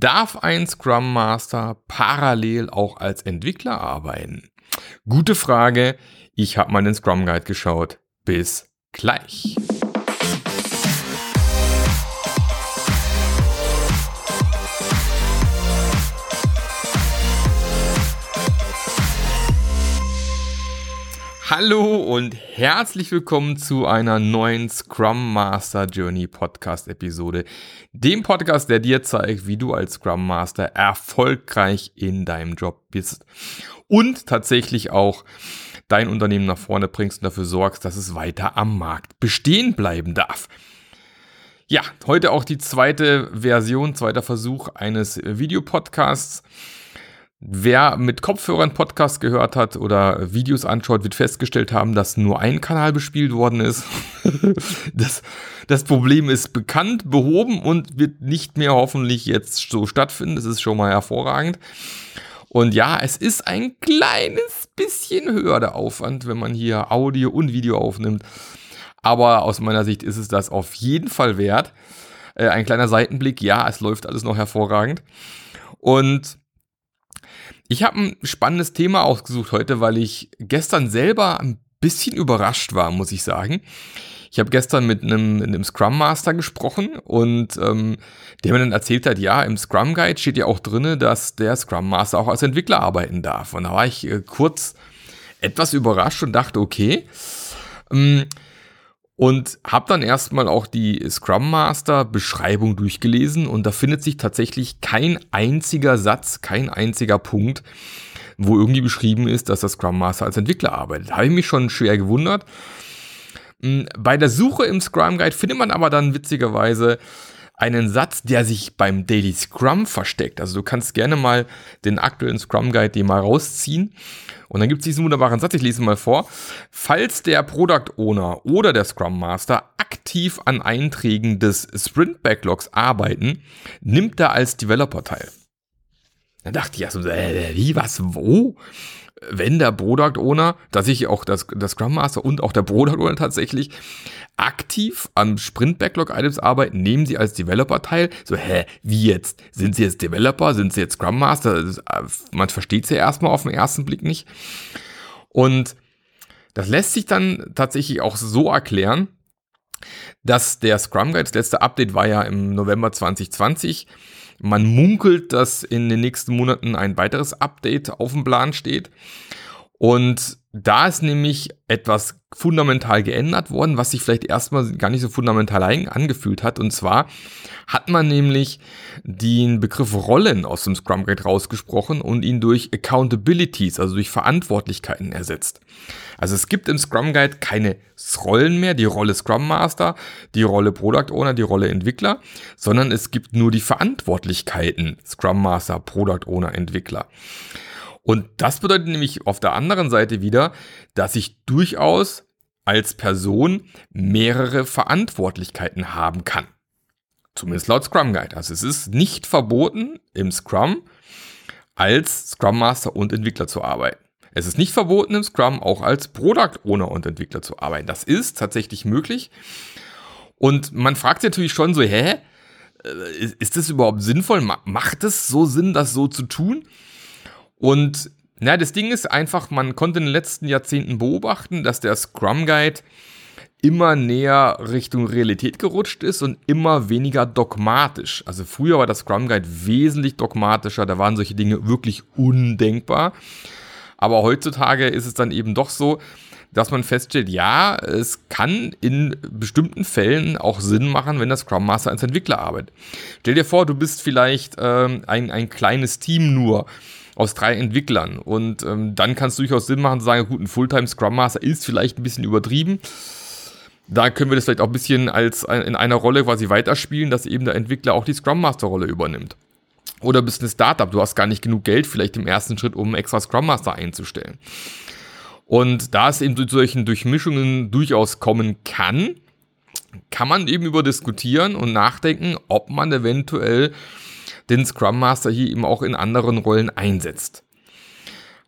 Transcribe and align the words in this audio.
Darf 0.00 0.38
ein 0.38 0.66
Scrum 0.66 1.12
Master 1.12 1.76
parallel 1.86 2.70
auch 2.70 2.96
als 2.96 3.20
Entwickler 3.20 3.82
arbeiten? 3.82 4.48
Gute 5.06 5.34
Frage. 5.34 5.98
Ich 6.34 6.56
habe 6.56 6.72
mal 6.72 6.82
den 6.82 6.94
Scrum 6.94 7.26
Guide 7.26 7.44
geschaut. 7.44 7.98
Bis 8.24 8.70
gleich. 8.92 9.56
Hallo 21.50 21.96
und 21.96 22.36
herzlich 22.36 23.10
willkommen 23.10 23.56
zu 23.56 23.84
einer 23.84 24.20
neuen 24.20 24.68
Scrum 24.68 25.32
Master 25.32 25.86
Journey 25.86 26.28
Podcast 26.28 26.86
Episode. 26.86 27.44
Dem 27.92 28.22
Podcast, 28.22 28.70
der 28.70 28.78
dir 28.78 29.02
zeigt, 29.02 29.48
wie 29.48 29.56
du 29.56 29.74
als 29.74 29.94
Scrum 29.94 30.24
Master 30.24 30.66
erfolgreich 30.76 31.90
in 31.96 32.24
deinem 32.24 32.54
Job 32.54 32.84
bist 32.92 33.26
und 33.88 34.26
tatsächlich 34.26 34.92
auch 34.92 35.24
dein 35.88 36.06
Unternehmen 36.06 36.46
nach 36.46 36.56
vorne 36.56 36.86
bringst 36.86 37.18
und 37.18 37.24
dafür 37.24 37.44
sorgst, 37.44 37.84
dass 37.84 37.96
es 37.96 38.14
weiter 38.14 38.56
am 38.56 38.78
Markt 38.78 39.18
bestehen 39.18 39.74
bleiben 39.74 40.14
darf. 40.14 40.46
Ja, 41.66 41.82
heute 42.06 42.30
auch 42.30 42.44
die 42.44 42.58
zweite 42.58 43.28
Version, 43.34 43.96
zweiter 43.96 44.22
Versuch 44.22 44.68
eines 44.76 45.20
Videopodcasts. 45.24 46.44
Wer 47.42 47.96
mit 47.96 48.20
Kopfhörern 48.20 48.74
Podcast 48.74 49.18
gehört 49.18 49.56
hat 49.56 49.76
oder 49.76 50.34
Videos 50.34 50.66
anschaut, 50.66 51.04
wird 51.04 51.14
festgestellt 51.14 51.72
haben, 51.72 51.94
dass 51.94 52.18
nur 52.18 52.38
ein 52.38 52.60
Kanal 52.60 52.92
bespielt 52.92 53.32
worden 53.32 53.60
ist. 53.60 53.84
das, 54.92 55.22
das 55.66 55.84
Problem 55.84 56.28
ist 56.28 56.52
bekannt, 56.52 57.10
behoben 57.10 57.62
und 57.62 57.98
wird 57.98 58.20
nicht 58.20 58.58
mehr 58.58 58.74
hoffentlich 58.74 59.24
jetzt 59.24 59.70
so 59.70 59.86
stattfinden. 59.86 60.36
Das 60.36 60.44
ist 60.44 60.60
schon 60.60 60.76
mal 60.76 60.90
hervorragend. 60.90 61.58
Und 62.50 62.74
ja, 62.74 62.98
es 63.00 63.16
ist 63.16 63.46
ein 63.46 63.72
kleines 63.80 64.68
bisschen 64.76 65.32
höher 65.32 65.60
der 65.60 65.76
Aufwand, 65.76 66.26
wenn 66.26 66.36
man 66.36 66.52
hier 66.52 66.92
Audio 66.92 67.30
und 67.30 67.54
Video 67.54 67.78
aufnimmt. 67.78 68.22
Aber 69.00 69.44
aus 69.44 69.60
meiner 69.60 69.84
Sicht 69.84 70.02
ist 70.02 70.18
es 70.18 70.28
das 70.28 70.50
auf 70.50 70.74
jeden 70.74 71.08
Fall 71.08 71.38
wert. 71.38 71.72
Äh, 72.34 72.48
ein 72.48 72.66
kleiner 72.66 72.86
Seitenblick, 72.86 73.40
ja, 73.40 73.66
es 73.66 73.80
läuft 73.80 74.04
alles 74.06 74.24
noch 74.24 74.36
hervorragend. 74.36 75.02
Und 75.78 76.39
ich 77.70 77.84
habe 77.84 78.00
ein 78.00 78.16
spannendes 78.24 78.72
Thema 78.72 79.04
ausgesucht 79.04 79.52
heute, 79.52 79.78
weil 79.78 79.96
ich 79.96 80.28
gestern 80.40 80.90
selber 80.90 81.38
ein 81.38 81.60
bisschen 81.80 82.16
überrascht 82.16 82.74
war, 82.74 82.90
muss 82.90 83.12
ich 83.12 83.22
sagen. 83.22 83.62
Ich 84.32 84.40
habe 84.40 84.50
gestern 84.50 84.88
mit 84.88 85.04
einem, 85.04 85.40
einem 85.40 85.62
Scrum 85.62 85.96
Master 85.96 86.34
gesprochen 86.34 86.98
und 87.04 87.56
ähm, 87.58 87.96
der 88.42 88.52
mir 88.52 88.58
dann 88.58 88.72
erzählt 88.72 89.06
hat, 89.06 89.20
ja, 89.20 89.44
im 89.44 89.56
Scrum 89.56 89.94
Guide 89.94 90.20
steht 90.20 90.36
ja 90.36 90.46
auch 90.46 90.58
drinne, 90.58 90.98
dass 90.98 91.36
der 91.36 91.54
Scrum 91.54 91.88
Master 91.88 92.18
auch 92.18 92.26
als 92.26 92.42
Entwickler 92.42 92.80
arbeiten 92.80 93.22
darf. 93.22 93.54
Und 93.54 93.62
da 93.62 93.70
war 93.72 93.86
ich 93.86 94.04
äh, 94.04 94.20
kurz 94.20 94.74
etwas 95.40 95.72
überrascht 95.72 96.24
und 96.24 96.32
dachte, 96.32 96.58
okay. 96.58 97.06
Ähm, 97.92 98.26
und 99.20 99.58
habe 99.66 99.84
dann 99.86 100.00
erstmal 100.00 100.48
auch 100.48 100.66
die 100.66 101.06
Scrum 101.10 101.50
Master 101.50 102.06
Beschreibung 102.06 102.74
durchgelesen 102.74 103.46
und 103.46 103.66
da 103.66 103.70
findet 103.70 104.02
sich 104.02 104.16
tatsächlich 104.16 104.80
kein 104.80 105.18
einziger 105.30 105.98
Satz, 105.98 106.40
kein 106.40 106.70
einziger 106.70 107.18
Punkt, 107.18 107.62
wo 108.38 108.58
irgendwie 108.58 108.80
beschrieben 108.80 109.28
ist, 109.28 109.50
dass 109.50 109.60
der 109.60 109.68
Scrum 109.68 109.98
Master 109.98 110.24
als 110.24 110.38
Entwickler 110.38 110.72
arbeitet. 110.72 111.10
Habe 111.10 111.26
ich 111.26 111.32
mich 111.32 111.46
schon 111.46 111.68
schwer 111.68 111.98
gewundert. 111.98 112.46
Hm, 113.62 113.90
bei 113.98 114.16
der 114.16 114.30
Suche 114.30 114.64
im 114.64 114.80
Scrum 114.80 115.18
Guide 115.18 115.36
findet 115.36 115.58
man 115.58 115.70
aber 115.70 115.90
dann 115.90 116.14
witzigerweise 116.14 116.98
einen 117.60 117.88
Satz, 117.88 118.22
der 118.22 118.44
sich 118.44 118.76
beim 118.76 119.06
Daily 119.06 119.32
Scrum 119.32 119.86
versteckt. 119.86 120.40
Also 120.40 120.54
du 120.54 120.62
kannst 120.62 120.94
gerne 120.94 121.16
mal 121.16 121.46
den 121.84 121.98
aktuellen 121.98 122.38
Scrum 122.38 122.72
Guide 122.72 122.90
dir 122.90 123.04
mal 123.04 123.20
rausziehen. 123.20 123.94
Und 124.48 124.60
dann 124.60 124.68
gibt 124.68 124.80
es 124.80 124.84
diesen 124.84 125.04
wunderbaren 125.04 125.38
Satz, 125.38 125.54
ich 125.54 125.62
lese 125.62 125.82
mal 125.82 125.96
vor. 125.96 126.28
Falls 126.70 127.22
der 127.22 127.42
Product 127.42 127.92
Owner 127.96 128.44
oder 128.44 128.72
der 128.72 128.84
Scrum 128.84 129.18
Master 129.18 129.70
aktiv 129.76 130.40
an 130.44 130.60
Einträgen 130.62 131.38
des 131.38 131.68
Sprint 131.74 132.22
Backlogs 132.22 132.72
arbeiten, 132.72 133.42
nimmt 133.80 134.18
er 134.18 134.32
als 134.32 134.56
Developer 134.56 135.04
teil. 135.04 135.28
Dann 136.42 136.54
dachte 136.54 136.74
ich 136.74 136.80
ja 136.80 136.90
so, 136.90 137.00
äh, 137.06 137.54
wie, 137.54 137.76
was, 137.76 138.00
wo? 138.02 138.56
Wenn 139.28 139.58
der 139.58 139.72
Product 139.72 140.18
Owner, 140.18 140.56
dass 140.70 140.88
ich 140.88 141.06
auch 141.06 141.24
das, 141.24 141.46
das 141.54 141.72
Scrum 141.72 141.94
Master 141.94 142.24
und 142.24 142.42
auch 142.42 142.52
der 142.52 142.62
Product 142.62 142.98
Owner 142.98 143.16
tatsächlich 143.16 143.70
aktiv 144.36 145.08
am 145.14 145.36
Sprint 145.36 145.78
Backlog 145.78 146.10
Items 146.10 146.38
arbeiten, 146.38 146.82
nehmen 146.82 147.04
sie 147.04 147.18
als 147.18 147.34
Developer 147.34 147.82
teil. 147.82 148.08
So, 148.24 148.36
hä, 148.36 148.64
wie 148.82 149.04
jetzt? 149.04 149.42
Sind 149.52 149.76
sie 149.76 149.82
jetzt 149.82 150.00
Developer? 150.00 150.54
Sind 150.54 150.72
sie 150.72 150.80
jetzt 150.80 150.94
Scrum 150.94 151.18
Master? 151.18 151.58
Äh, 151.58 152.02
man 152.32 152.48
versteht 152.48 152.84
es 152.84 152.90
ja 152.90 152.96
erstmal 152.96 153.32
auf 153.32 153.42
den 153.42 153.52
ersten 153.52 153.84
Blick 153.84 154.02
nicht. 154.02 154.26
Und 155.28 155.76
das 156.54 156.68
lässt 156.68 156.94
sich 156.94 157.04
dann 157.04 157.52
tatsächlich 157.54 158.00
auch 158.00 158.16
so 158.16 158.50
erklären, 158.50 159.08
dass 160.22 160.58
der 160.58 160.78
Scrum 160.78 161.12
Guide, 161.12 161.24
das 161.24 161.34
letzte 161.34 161.62
Update 161.62 161.94
war 161.94 162.06
ja 162.06 162.22
im 162.22 162.54
November 162.54 162.92
2020, 162.92 163.86
man 164.40 164.64
munkelt, 164.66 165.32
dass 165.32 165.62
in 165.62 165.88
den 165.88 166.00
nächsten 166.00 166.34
Monaten 166.34 166.74
ein 166.74 166.96
weiteres 166.96 167.34
Update 167.40 167.90
auf 167.90 168.12
dem 168.12 168.24
Plan 168.24 168.52
steht. 168.52 168.90
Und 169.78 170.38
da 170.52 170.88
ist 170.88 171.02
nämlich 171.02 171.50
etwas 171.68 172.16
fundamental 172.32 173.04
geändert 173.04 173.50
worden, 173.50 173.76
was 173.76 173.92
sich 173.92 174.02
vielleicht 174.02 174.24
erstmal 174.24 174.72
gar 174.72 174.90
nicht 174.90 175.00
so 175.00 175.08
fundamental 175.08 175.62
angefühlt 175.62 176.42
hat. 176.42 176.58
Und 176.58 176.72
zwar 176.72 177.06
hat 177.68 177.88
man 177.88 178.08
nämlich 178.08 178.58
den 179.04 179.60
Begriff 179.60 179.94
Rollen 179.94 180.44
aus 180.44 180.64
dem 180.64 180.74
Scrum 180.74 181.04
Guide 181.04 181.22
rausgesprochen 181.22 182.00
und 182.00 182.24
ihn 182.24 182.40
durch 182.40 182.70
Accountabilities, 182.74 183.78
also 183.78 183.94
durch 183.94 184.10
Verantwortlichkeiten 184.10 185.12
ersetzt. 185.12 185.60
Also 186.18 186.34
es 186.34 186.48
gibt 186.48 186.68
im 186.68 186.78
Scrum 186.78 187.12
Guide 187.12 187.36
keine 187.38 187.76
Rollen 188.24 188.58
mehr, 188.58 188.74
die 188.74 188.84
Rolle 188.84 189.14
Scrum 189.14 189.46
Master, 189.46 189.94
die 190.34 190.42
Rolle 190.42 190.72
Product 190.72 191.12
Owner, 191.12 191.34
die 191.34 191.42
Rolle 191.42 191.68
Entwickler, 191.68 192.20
sondern 192.56 192.90
es 192.90 193.12
gibt 193.12 193.34
nur 193.34 193.50
die 193.52 193.60
Verantwortlichkeiten 193.60 194.98
Scrum 195.06 195.42
Master, 195.42 195.78
Product 195.78 196.26
Owner, 196.26 196.54
Entwickler. 196.54 197.06
Und 198.02 198.28
das 198.38 198.60
bedeutet 198.60 198.88
nämlich 198.88 199.26
auf 199.26 199.40
der 199.40 199.52
anderen 199.52 199.90
Seite 199.90 200.22
wieder, 200.22 200.52
dass 200.94 201.16
ich 201.16 201.44
durchaus 201.44 202.24
als 202.64 202.94
Person 202.94 203.64
mehrere 203.90 204.64
Verantwortlichkeiten 204.64 205.94
haben 205.94 206.24
kann. 206.24 206.46
Zumindest 207.34 207.68
laut 207.68 207.84
Scrum 207.84 208.12
Guide. 208.12 208.36
Also 208.36 208.52
es 208.52 208.62
ist 208.62 208.88
nicht 208.88 209.26
verboten 209.26 209.98
im 210.14 210.32
Scrum 210.32 210.82
als 211.74 212.30
Scrum 212.30 212.58
Master 212.58 212.94
und 212.94 213.12
Entwickler 213.12 213.46
zu 213.46 213.62
arbeiten. 213.62 214.04
Es 214.32 214.46
ist 214.46 214.58
nicht 214.58 214.72
verboten 214.72 215.14
im 215.14 215.24
Scrum 215.24 215.62
auch 215.62 215.82
als 215.82 216.08
Product 216.08 216.60
Owner 216.64 216.90
und 216.90 217.06
Entwickler 217.06 217.42
zu 217.42 217.58
arbeiten. 217.58 217.86
Das 217.86 218.04
ist 218.04 218.38
tatsächlich 218.38 218.84
möglich. 218.84 219.30
Und 220.36 220.72
man 220.72 220.96
fragt 220.96 221.22
sich 221.22 221.30
natürlich 221.30 221.52
schon 221.52 221.74
so, 221.74 221.82
hä? 221.82 222.16
Äh, 222.84 223.24
ist 223.38 223.56
das 223.56 223.68
überhaupt 223.70 224.02
sinnvoll? 224.02 224.40
Macht 224.40 225.04
es 225.04 225.26
so 225.28 225.46
Sinn, 225.46 225.74
das 225.74 225.92
so 225.92 226.08
zu 226.08 226.22
tun? 226.22 226.66
Und 227.60 228.10
na, 228.40 228.56
das 228.56 228.72
Ding 228.72 228.90
ist 228.90 229.10
einfach, 229.10 229.50
man 229.50 229.76
konnte 229.76 229.98
in 229.98 230.06
den 230.06 230.12
letzten 230.12 230.48
Jahrzehnten 230.48 230.98
beobachten, 230.98 231.62
dass 231.62 231.78
der 231.80 231.94
Scrum 231.94 232.46
Guide 232.46 232.80
immer 233.62 233.94
näher 233.96 234.56
Richtung 234.60 235.06
Realität 235.06 235.58
gerutscht 235.58 236.02
ist 236.02 236.22
und 236.22 236.38
immer 236.46 236.88
weniger 236.88 237.26
dogmatisch. 237.26 238.24
Also 238.26 238.44
früher 238.44 238.78
war 238.78 238.86
der 238.86 238.94
Scrum 238.94 239.28
Guide 239.28 239.46
wesentlich 239.66 240.16
dogmatischer, 240.16 240.86
da 240.86 240.96
waren 240.96 241.16
solche 241.16 241.34
Dinge 241.34 241.66
wirklich 241.68 242.02
undenkbar. 242.16 243.12
Aber 243.98 244.22
heutzutage 244.22 244.86
ist 244.86 245.04
es 245.04 245.12
dann 245.12 245.30
eben 245.30 245.54
doch 245.54 245.68
so, 245.68 246.00
dass 246.52 246.70
man 246.70 246.82
feststellt, 246.82 247.28
ja, 247.28 247.76
es 247.76 248.28
kann 248.30 248.74
in 248.80 249.16
bestimmten 249.30 249.84
Fällen 249.84 250.38
auch 250.38 250.60
Sinn 250.60 250.88
machen, 250.88 251.20
wenn 251.20 251.28
der 251.28 251.36
Scrum 251.36 251.66
Master 251.66 251.90
als 251.90 252.02
Entwickler 252.02 252.38
arbeitet. 252.38 252.72
Stell 253.20 253.34
dir 253.34 253.44
vor, 253.44 253.66
du 253.66 253.74
bist 253.74 254.00
vielleicht 254.00 254.56
ähm, 254.58 255.02
ein, 255.06 255.30
ein 255.30 255.50
kleines 255.50 255.98
Team 255.98 256.32
nur 256.34 256.64
aus 257.14 257.34
drei 257.34 257.56
Entwicklern. 257.56 258.18
Und 258.18 258.62
ähm, 258.62 258.94
dann 258.94 259.14
kann 259.14 259.28
es 259.28 259.36
durchaus 259.36 259.66
Sinn 259.66 259.80
machen 259.80 260.00
zu 260.00 260.06
sagen, 260.06 260.28
gut, 260.28 260.40
ein 260.40 260.46
Fulltime 260.46 260.86
Scrum 260.86 261.16
Master 261.16 261.42
ist 261.42 261.64
vielleicht 261.64 261.98
ein 261.98 262.02
bisschen 262.02 262.24
übertrieben. 262.24 262.80
Da 263.86 264.10
können 264.10 264.30
wir 264.30 264.36
das 264.36 264.44
vielleicht 264.44 264.60
auch 264.60 264.66
ein 264.66 264.72
bisschen 264.72 265.08
als 265.08 265.42
in 265.42 265.74
einer 265.74 265.96
Rolle 265.96 266.22
quasi 266.24 266.48
weiterspielen, 266.48 267.10
dass 267.10 267.26
eben 267.26 267.44
der 267.44 267.56
Entwickler 267.56 267.94
auch 267.94 268.04
die 268.04 268.12
Scrum 268.12 268.40
Master 268.40 268.68
Rolle 268.68 268.86
übernimmt. 268.86 269.36
Oder 270.00 270.22
bist 270.22 270.42
ein 270.42 270.48
Startup, 270.48 270.90
du 270.90 271.00
hast 271.00 271.14
gar 271.14 271.26
nicht 271.26 271.42
genug 271.42 271.64
Geld 271.64 271.86
vielleicht 271.86 272.16
im 272.16 272.26
ersten 272.26 272.56
Schritt, 272.56 272.74
um 272.74 272.94
extra 272.94 273.20
Scrum 273.20 273.46
Master 273.46 273.74
einzustellen. 273.74 274.38
Und 275.46 275.94
da 275.94 276.08
es 276.08 276.22
eben 276.22 276.36
zu 276.36 276.46
solchen 276.48 276.86
Durchmischungen 276.86 277.72
durchaus 277.72 278.20
kommen 278.20 278.62
kann, 278.64 279.16
kann 280.10 280.28
man 280.28 280.46
eben 280.46 280.64
über 280.64 280.84
diskutieren 280.84 281.56
und 281.56 281.72
nachdenken, 281.72 282.36
ob 282.48 282.70
man 282.70 282.92
eventuell 282.92 283.72
den 284.50 284.66
Scrum 284.66 284.98
Master 284.98 285.30
hier 285.30 285.48
eben 285.48 285.64
auch 285.64 285.82
in 285.82 285.94
anderen 285.94 286.38
Rollen 286.38 286.70
einsetzt. 286.70 287.44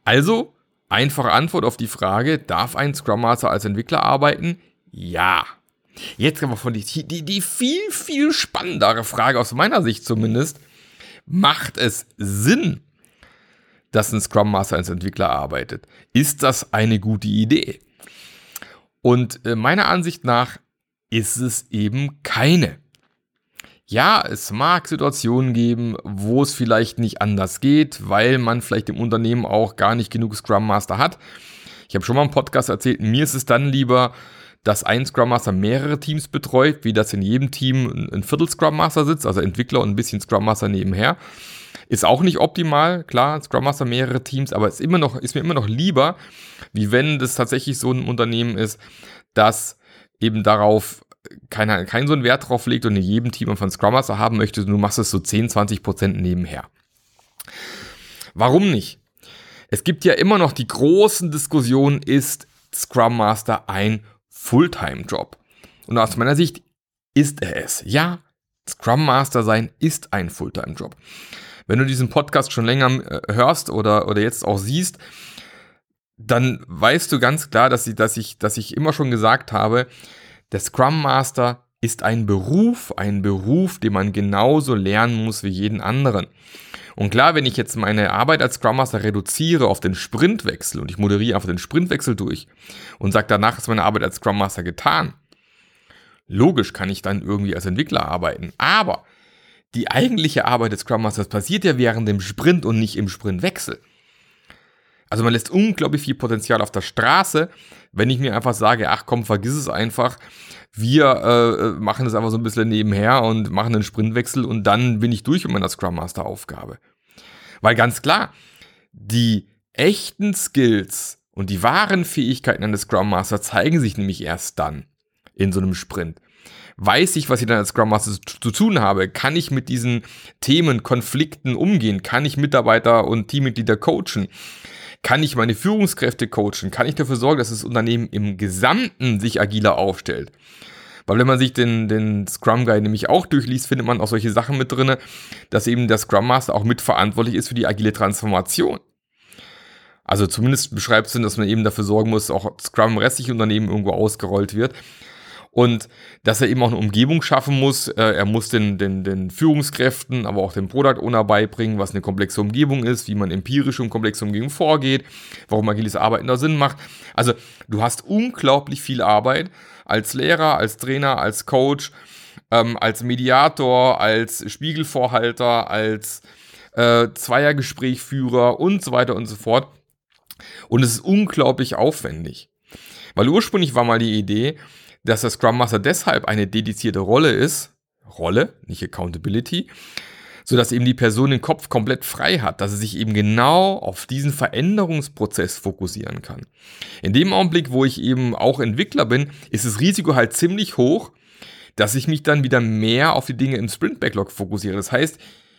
Also, 0.05 0.55
einfache 0.89 1.31
Antwort 1.31 1.65
auf 1.65 1.77
die 1.77 1.87
Frage, 1.87 2.39
darf 2.39 2.77
ein 2.77 2.95
Scrum 2.95 3.21
Master 3.21 3.51
als 3.51 3.65
Entwickler 3.65 4.03
arbeiten? 4.03 4.59
Ja. 4.91 5.47
Jetzt 6.17 6.43
aber 6.43 6.57
von 6.57 6.73
die, 6.73 6.85
die, 6.85 7.23
die 7.23 7.41
viel, 7.41 7.91
viel 7.91 8.33
spannendere 8.33 9.05
Frage 9.05 9.39
aus 9.39 9.53
meiner 9.53 9.83
Sicht 9.83 10.05
zumindest. 10.05 10.59
Macht 11.27 11.79
es 11.79 12.07
Sinn, 12.17 12.81
dass 13.93 14.13
ein 14.13 14.21
Scrum 14.21 14.51
Master 14.51 14.77
als 14.77 14.89
Entwickler 14.89 15.31
arbeitet? 15.31 15.87
Ist 16.13 16.43
das 16.43 16.73
eine 16.73 16.99
gute 16.99 17.29
Idee? 17.29 17.81
Und 19.03 19.45
äh, 19.45 19.55
meiner 19.55 19.87
Ansicht 19.87 20.25
nach 20.25 20.59
ist 21.11 21.37
es 21.37 21.67
eben 21.71 22.23
keine. 22.23 22.79
Ja, 23.87 24.23
es 24.27 24.51
mag 24.53 24.87
Situationen 24.89 25.53
geben, 25.53 25.97
wo 26.05 26.43
es 26.43 26.55
vielleicht 26.55 26.99
nicht 26.99 27.21
anders 27.21 27.61
geht, 27.61 28.09
weil 28.09 28.39
man 28.39 28.63
vielleicht 28.63 28.89
im 28.89 29.01
Unternehmen 29.01 29.45
auch 29.45 29.77
gar 29.77 29.95
nicht 29.95 30.11
genug 30.11 30.35
Scrum 30.37 30.67
Master 30.67 30.99
hat. 30.99 31.19
Ich 31.89 31.95
habe 31.95 32.05
schon 32.05 32.17
mal 32.17 32.23
im 32.23 32.31
Podcast 32.31 32.69
erzählt, 32.69 33.01
mir 33.01 33.25
ist 33.25 33.35
es 33.35 33.45
dann 33.45 33.67
lieber, 33.69 34.13
dass 34.65 34.85
ein 34.85 35.05
Scrum 35.05 35.31
Master 35.31 35.53
mehrere 35.53 35.99
Teams 35.99 36.29
betreut, 36.29 36.85
wie 36.85 36.93
das 36.93 37.13
in 37.13 37.23
jedem 37.23 37.51
Team 37.51 38.09
ein 38.13 38.23
Viertel 38.23 38.49
Scrum 38.49 38.77
Master 38.77 39.05
sitzt, 39.05 39.27
also 39.27 39.41
Entwickler 39.41 39.81
und 39.81 39.91
ein 39.91 39.97
bisschen 39.97 40.21
Scrum 40.21 40.45
Master 40.45 40.69
nebenher. 40.69 41.17
Ist 41.89 42.05
auch 42.05 42.23
nicht 42.23 42.39
optimal, 42.39 43.03
klar, 43.05 43.43
Scrum 43.43 43.65
Master 43.65 43.85
mehrere 43.85 44.23
Teams, 44.23 44.53
aber 44.53 44.69
ist, 44.69 44.81
immer 44.81 44.99
noch, 44.99 45.17
ist 45.17 45.35
mir 45.35 45.41
immer 45.41 45.55
noch 45.55 45.69
lieber, 45.69 46.17
wie 46.73 46.93
wenn 46.93 47.19
das 47.19 47.35
tatsächlich 47.35 47.79
so 47.79 47.93
ein 47.93 48.07
Unternehmen 48.09 48.57
ist, 48.57 48.79
das 49.35 49.77
eben 50.21 50.45
darauf 50.45 51.05
keiner, 51.51 51.85
keinen 51.85 52.07
so 52.07 52.13
einen 52.13 52.25
Wert 52.25 52.49
drauf 52.49 52.67
legt 52.67 52.87
und 52.87 52.97
in 52.97 53.03
jedem 53.03 53.33
Team 53.33 53.57
von 53.57 53.71
Scrum 53.71 53.95
Master 53.95 54.19
haben 54.19 54.37
möchte, 54.37 54.65
du 54.65 54.79
machst 54.79 54.99
es 54.99 55.11
so 55.11 55.19
10, 55.19 55.49
20 55.49 55.83
Prozent 55.83 56.21
nebenher. 56.21 56.65
Warum 58.35 58.71
nicht? 58.71 59.01
Es 59.69 59.85
gibt 59.85 60.05
ja 60.05 60.15
immer 60.15 60.39
noch 60.39 60.53
die 60.53 60.67
großen 60.67 61.31
Diskussionen, 61.31 62.03
ist 62.03 62.47
Scrum 62.75 63.17
Master 63.17 63.69
ein 63.69 64.05
Fulltime-Job? 64.29 65.39
Und 65.87 65.99
aus 65.99 66.17
meiner 66.17 66.37
Sicht 66.37 66.63
ist 67.15 67.43
er 67.43 67.57
es. 67.57 67.83
Ja, 67.87 68.21
Scrum 68.69 69.05
Master 69.05 69.43
sein 69.43 69.71
ist 69.79 70.13
ein 70.13 70.31
Fulltime-Job. 70.31 70.97
Wenn 71.67 71.79
du 71.79 71.87
diesen 71.87 72.09
Podcast 72.09 72.53
schon 72.53 72.65
länger 72.65 72.89
äh, 72.89 73.35
hörst 73.35 73.71
oder, 73.71 74.09
oder 74.09 74.21
jetzt 74.21 74.45
auch 74.45 74.59
siehst, 74.59 74.99
dann 76.17 76.65
weißt 76.67 77.11
du 77.11 77.19
ganz 77.19 77.51
klar, 77.51 77.71
dass 77.71 77.87
ich, 77.87 77.95
dass, 77.95 78.17
ich, 78.17 78.39
dass 78.39 78.57
ich 78.57 78.77
immer 78.77 78.93
schon 78.93 79.11
gesagt 79.11 79.53
habe, 79.53 79.87
der 80.53 80.61
Scrum 80.61 81.03
Master 81.03 81.67
ist 81.81 82.03
ein 82.03 82.27
Beruf, 82.27 82.93
ein 82.97 83.23
Beruf, 83.23 83.79
den 83.79 83.95
man 83.95 84.13
genauso 84.13 84.75
lernen 84.75 85.25
muss 85.25 85.43
wie 85.43 85.49
jeden 85.49 85.81
anderen. 85.81 86.29
Und 86.95 87.11
klar, 87.11 87.35
wenn 87.35 87.47
ich 87.47 87.57
jetzt 87.57 87.77
meine 87.77 88.13
Arbeit 88.13 88.43
als 88.43 88.55
Scrum 88.55 88.77
Master 88.77 89.03
reduziere 89.03 89.67
auf 89.67 89.81
den 89.81 89.95
Sprintwechsel 89.95 90.81
und 90.81 90.91
ich 90.91 90.99
moderiere 90.99 91.35
einfach 91.35 91.49
den 91.49 91.59
Sprintwechsel 91.59 92.15
durch 92.15 92.47
und 92.99 93.13
sage, 93.13 93.27
danach 93.29 93.59
ist 93.59 93.69
meine 93.69 93.83
Arbeit 93.83 94.05
als 94.05 94.17
Scrum 94.17 94.39
Master 94.39 94.63
getan, 94.63 95.15
logisch 96.29 96.73
kann 96.73 96.91
ich 96.91 97.03
dann 97.03 97.23
irgendwie 97.23 97.55
als 97.55 97.67
Entwickler 97.67 98.07
arbeiten. 98.07 98.53
Aber 98.59 99.05
die 99.75 99.91
eigentliche 99.91 100.45
Arbeit 100.45 100.73
des 100.73 100.81
Scrum 100.81 101.03
Masters 101.03 101.29
passiert 101.29 101.65
ja 101.65 101.79
während 101.79 102.07
dem 102.07 102.21
Sprint 102.21 102.67
und 102.67 102.79
nicht 102.79 102.97
im 102.97 103.09
Sprintwechsel. 103.09 103.81
Also 105.13 105.25
man 105.25 105.35
lässt 105.35 105.51
unglaublich 105.51 106.01
viel 106.01 106.15
Potenzial 106.15 106.63
auf 106.63 106.71
der 106.71 106.81
Straße, 106.81 107.51
wenn 107.93 108.09
ich 108.09 108.19
mir 108.19 108.35
einfach 108.35 108.55
sage, 108.55 108.89
ach 108.89 109.05
komm, 109.05 109.27
vergiss 109.27 109.53
es 109.53 109.69
einfach. 109.69 110.17
Wir 110.73 111.05
äh, 111.05 111.79
machen 111.79 112.07
das 112.07 112.15
einfach 112.15 112.31
so 112.31 112.39
ein 112.39 112.43
bisschen 112.43 112.71
nebenher 112.71 113.23
und 113.23 113.51
machen 113.51 113.75
einen 113.75 113.83
Sprintwechsel 113.85 114.47
und 114.47 114.65
dann 114.65 115.01
bin 115.01 115.13
ich 115.13 115.23
durch 115.23 115.45
mit 115.45 115.53
meiner 115.53 115.69
Scrum 115.69 115.97
Master 115.97 116.25
Aufgabe. 116.25 116.79
Weil 117.61 117.75
ganz 117.75 118.01
klar, 118.01 118.33
die 118.93 119.49
echten 119.75 120.33
Skills 120.33 121.19
und 121.33 121.51
die 121.51 121.63
wahren 121.63 122.07
Fähigkeiten 122.07 122.65
eines 122.65 122.83
Scrum 122.83 123.11
Master 123.11 123.43
zeigen 123.43 123.81
sich 123.81 123.99
nämlich 123.99 124.25
erst 124.25 124.59
dann 124.61 124.87
in 125.35 125.53
so 125.53 125.61
einem 125.61 125.75
Sprint. 125.75 126.23
Weiß 126.79 127.17
ich, 127.17 127.29
was 127.29 127.43
ich 127.43 127.47
dann 127.47 127.59
als 127.59 127.69
Scrum 127.69 127.91
Master 127.91 128.13
zu 128.25 128.51
tun 128.51 128.81
habe? 128.81 129.11
Kann 129.11 129.37
ich 129.37 129.51
mit 129.51 129.69
diesen 129.69 130.05
Themen, 130.41 130.83
Konflikten 130.83 131.55
umgehen? 131.55 132.03
Kann 132.03 132.25
ich 132.25 132.39
Mitarbeiter 132.39 133.07
und 133.07 133.29
Teammitglieder 133.29 133.77
coachen? 133.77 134.29
Kann 135.03 135.23
ich 135.23 135.35
meine 135.35 135.55
Führungskräfte 135.55 136.29
coachen? 136.29 136.71
Kann 136.71 136.87
ich 136.87 136.95
dafür 136.95 137.17
sorgen, 137.17 137.39
dass 137.39 137.51
das 137.51 137.65
Unternehmen 137.65 138.09
im 138.11 138.37
Gesamten 138.37 139.19
sich 139.19 139.41
agiler 139.41 139.77
aufstellt? 139.77 140.31
Weil 141.07 141.19
wenn 141.19 141.27
man 141.27 141.39
sich 141.39 141.53
den, 141.53 141.89
den 141.89 142.29
Scrum 142.29 142.65
Guide 142.65 142.83
nämlich 142.83 143.09
auch 143.09 143.27
durchliest, 143.27 143.67
findet 143.67 143.87
man 143.87 144.01
auch 144.01 144.07
solche 144.07 144.31
Sachen 144.31 144.57
mit 144.57 144.71
drin, 144.71 144.97
dass 145.51 145.67
eben 145.67 145.89
der 145.89 145.99
Scrum 145.99 146.29
Master 146.29 146.55
auch 146.55 146.63
mitverantwortlich 146.63 147.35
ist 147.35 147.49
für 147.49 147.55
die 147.55 147.67
agile 147.67 147.93
Transformation. 147.93 148.79
Also 150.05 150.29
zumindest 150.29 150.75
beschreibt 150.75 151.09
es, 151.09 151.13
dass 151.15 151.37
man 151.37 151.49
eben 151.49 151.65
dafür 151.65 151.85
sorgen 151.85 152.11
muss, 152.11 152.31
auch 152.31 152.59
Scrum 152.61 152.93
im 152.93 152.99
restlichen 152.99 153.33
Unternehmen 153.33 153.69
irgendwo 153.69 153.91
ausgerollt 153.91 154.55
wird 154.55 154.75
und 155.53 155.91
dass 156.25 156.41
er 156.41 156.49
eben 156.49 156.63
auch 156.63 156.69
eine 156.69 156.79
Umgebung 156.79 157.21
schaffen 157.21 157.61
muss. 157.61 157.87
Äh, 157.89 158.15
er 158.15 158.25
muss 158.25 158.49
den, 158.49 158.79
den, 158.79 159.05
den 159.05 159.31
Führungskräften, 159.31 160.27
aber 160.27 160.43
auch 160.43 160.55
dem 160.55 160.67
Product 160.67 161.01
Owner 161.01 161.25
beibringen, 161.25 161.79
was 161.79 161.93
eine 161.93 162.01
komplexe 162.01 162.41
Umgebung 162.41 162.85
ist, 162.85 163.07
wie 163.07 163.15
man 163.15 163.31
empirisch 163.31 163.79
um 163.79 163.91
komplexe 163.91 164.25
Umgebung 164.25 164.49
vorgeht, 164.49 165.05
warum 165.49 165.69
agiles 165.69 165.95
Arbeiten 165.95 166.27
da 166.27 166.39
Sinn 166.39 166.57
macht. 166.57 166.79
Also 167.15 167.35
du 167.69 167.83
hast 167.83 168.05
unglaublich 168.07 168.81
viel 168.81 169.03
Arbeit 169.03 169.51
als 169.85 170.15
Lehrer, 170.15 170.57
als 170.57 170.79
Trainer, 170.79 171.19
als 171.19 171.45
Coach, 171.45 171.93
ähm, 172.51 172.79
als 172.81 173.03
Mediator, 173.03 174.01
als 174.01 174.51
Spiegelvorhalter, 174.51 175.71
als 175.71 176.23
äh, 176.73 177.09
Zweiergesprächführer 177.13 178.59
und 178.59 178.83
so 178.83 178.93
weiter 178.93 179.15
und 179.15 179.27
so 179.27 179.37
fort. 179.37 179.69
Und 180.69 180.83
es 180.83 180.93
ist 180.93 181.01
unglaublich 181.01 181.75
aufwendig. 181.75 182.49
Weil 183.15 183.29
ursprünglich 183.29 183.75
war 183.75 183.85
mal 183.85 183.99
die 183.99 184.19
Idee, 184.19 184.57
dass 185.05 185.23
der 185.23 185.31
Scrum 185.31 185.59
Master 185.59 185.79
deshalb 185.79 186.27
eine 186.27 186.47
dedizierte 186.47 187.01
Rolle 187.01 187.33
ist, 187.33 187.73
Rolle, 188.19 188.55
nicht 188.67 188.83
Accountability, 188.83 189.69
so 190.45 190.57
dass 190.57 190.73
eben 190.73 190.85
die 190.85 190.95
Person 190.95 191.31
den 191.31 191.41
Kopf 191.41 191.69
komplett 191.69 192.05
frei 192.05 192.39
hat, 192.39 192.61
dass 192.61 192.73
er 192.73 192.77
sich 192.77 192.97
eben 192.97 193.15
genau 193.15 193.79
auf 193.79 194.07
diesen 194.07 194.33
Veränderungsprozess 194.33 195.57
fokussieren 195.59 196.23
kann. 196.23 196.47
In 197.01 197.13
dem 197.13 197.33
Augenblick, 197.33 197.71
wo 197.71 197.85
ich 197.85 198.01
eben 198.01 198.35
auch 198.35 198.61
Entwickler 198.61 199.07
bin, 199.07 199.31
ist 199.51 199.65
das 199.65 199.81
Risiko 199.81 200.15
halt 200.15 200.33
ziemlich 200.33 200.77
hoch, 200.77 201.13
dass 201.77 201.95
ich 201.95 202.09
mich 202.09 202.23
dann 202.23 202.45
wieder 202.45 202.61
mehr 202.61 203.15
auf 203.15 203.27
die 203.27 203.37
Dinge 203.37 203.57
im 203.57 203.69
Sprint 203.69 204.01
Backlog 204.01 204.31
fokussiere. 204.31 204.77
Das 204.77 204.93
heißt, 204.93 205.19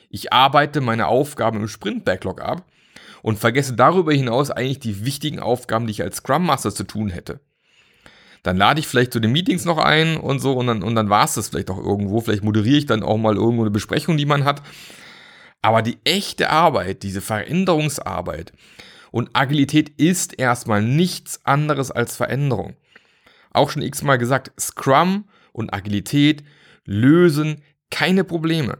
ich 0.09 0.31
arbeite 0.31 0.79
meine 0.81 1.07
Aufgaben 1.07 1.61
im 1.61 1.67
Sprint 1.67 2.05
Backlog 2.05 2.41
ab 2.41 2.65
und 3.23 3.39
vergesse 3.39 3.73
darüber 3.73 4.13
hinaus 4.13 4.51
eigentlich 4.51 4.79
die 4.79 5.05
wichtigen 5.05 5.39
Aufgaben, 5.39 5.87
die 5.87 5.91
ich 5.91 6.03
als 6.03 6.17
Scrum 6.17 6.45
Master 6.45 6.73
zu 6.75 6.83
tun 6.83 7.09
hätte 7.09 7.39
dann 8.43 8.57
lade 8.57 8.79
ich 8.79 8.87
vielleicht 8.87 9.13
zu 9.13 9.21
den 9.21 9.31
Meetings 9.31 9.65
noch 9.65 9.77
ein 9.77 10.17
und 10.17 10.39
so 10.39 10.53
und 10.53 10.67
dann, 10.67 10.83
und 10.83 10.95
dann 10.95 11.09
war 11.09 11.23
es 11.25 11.33
das 11.33 11.49
vielleicht 11.49 11.71
auch 11.71 11.77
irgendwo. 11.77 12.19
Vielleicht 12.19 12.43
moderiere 12.43 12.77
ich 12.77 12.85
dann 12.85 13.01
auch 13.01 13.17
mal 13.17 13.35
irgendwo 13.35 13.63
eine 13.63 13.71
Besprechung, 13.71 14.17
die 14.17 14.25
man 14.25 14.43
hat. 14.43 14.61
Aber 15.61 15.81
die 15.81 15.97
echte 16.03 16.49
Arbeit, 16.49 17.03
diese 17.03 17.21
Veränderungsarbeit 17.21 18.51
und 19.11 19.29
Agilität 19.33 19.89
ist 19.97 20.37
erstmal 20.37 20.81
nichts 20.81 21.39
anderes 21.45 21.89
als 21.89 22.17
Veränderung. 22.17 22.75
Auch 23.51 23.69
schon 23.69 23.81
x-mal 23.81 24.17
gesagt, 24.17 24.51
Scrum 24.59 25.25
und 25.53 25.73
Agilität 25.73 26.43
lösen 26.85 27.61
keine 27.91 28.25
Probleme. 28.25 28.79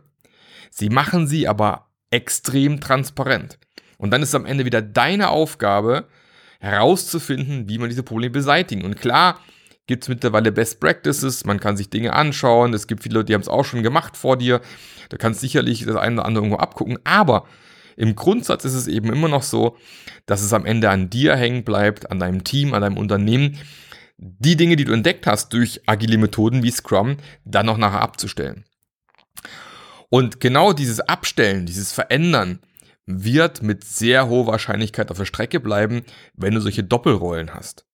Sie 0.71 0.89
machen 0.89 1.25
sie 1.25 1.47
aber 1.47 1.87
extrem 2.09 2.81
transparent. 2.81 3.59
Und 3.97 4.11
dann 4.11 4.23
ist 4.23 4.35
am 4.35 4.45
Ende 4.45 4.65
wieder 4.65 4.81
deine 4.81 5.29
Aufgabe, 5.29 6.07
herauszufinden, 6.63 7.67
wie 7.67 7.77
man 7.77 7.89
diese 7.89 8.03
Probleme 8.03 8.31
beseitigen. 8.31 8.85
Und 8.85 8.99
klar, 8.99 9.39
gibt 9.85 10.03
es 10.03 10.09
mittlerweile 10.09 10.51
Best 10.51 10.79
Practices, 10.79 11.43
man 11.45 11.59
kann 11.59 11.75
sich 11.75 11.89
Dinge 11.89 12.13
anschauen, 12.13 12.73
es 12.73 12.87
gibt 12.87 13.03
viele 13.03 13.15
Leute, 13.15 13.25
die 13.25 13.33
haben 13.33 13.41
es 13.41 13.49
auch 13.49 13.65
schon 13.65 13.83
gemacht 13.83 14.15
vor 14.15 14.37
dir, 14.37 14.61
da 15.09 15.17
kannst 15.17 15.41
sicherlich 15.41 15.85
das 15.85 15.97
eine 15.97 16.15
oder 16.15 16.25
andere 16.25 16.45
irgendwo 16.45 16.61
abgucken, 16.61 16.99
aber 17.03 17.45
im 17.97 18.15
Grundsatz 18.15 18.63
ist 18.63 18.75
es 18.75 18.87
eben 18.87 19.11
immer 19.11 19.27
noch 19.27 19.43
so, 19.43 19.77
dass 20.25 20.41
es 20.41 20.53
am 20.53 20.65
Ende 20.65 20.89
an 20.89 21.09
dir 21.09 21.35
hängen 21.35 21.65
bleibt, 21.65 22.09
an 22.09 22.19
deinem 22.19 22.45
Team, 22.45 22.73
an 22.73 22.81
deinem 22.81 22.97
Unternehmen, 22.97 23.57
die 24.17 24.55
Dinge, 24.55 24.77
die 24.77 24.85
du 24.85 24.93
entdeckt 24.93 25.27
hast 25.27 25.51
durch 25.51 25.81
agile 25.85 26.17
Methoden 26.17 26.63
wie 26.63 26.71
Scrum, 26.71 27.17
dann 27.43 27.65
noch 27.65 27.77
nachher 27.77 28.01
abzustellen. 28.01 28.63
Und 30.09 30.39
genau 30.39 30.71
dieses 30.71 31.01
Abstellen, 31.01 31.65
dieses 31.65 31.91
Verändern, 31.91 32.59
wird 33.05 33.61
mit 33.61 33.83
sehr 33.83 34.27
hoher 34.29 34.47
Wahrscheinlichkeit 34.47 35.11
auf 35.11 35.17
der 35.17 35.25
Strecke 35.25 35.59
bleiben, 35.59 36.03
wenn 36.33 36.53
du 36.53 36.61
solche 36.61 36.83
Doppelrollen 36.83 37.53
hast. 37.53 37.85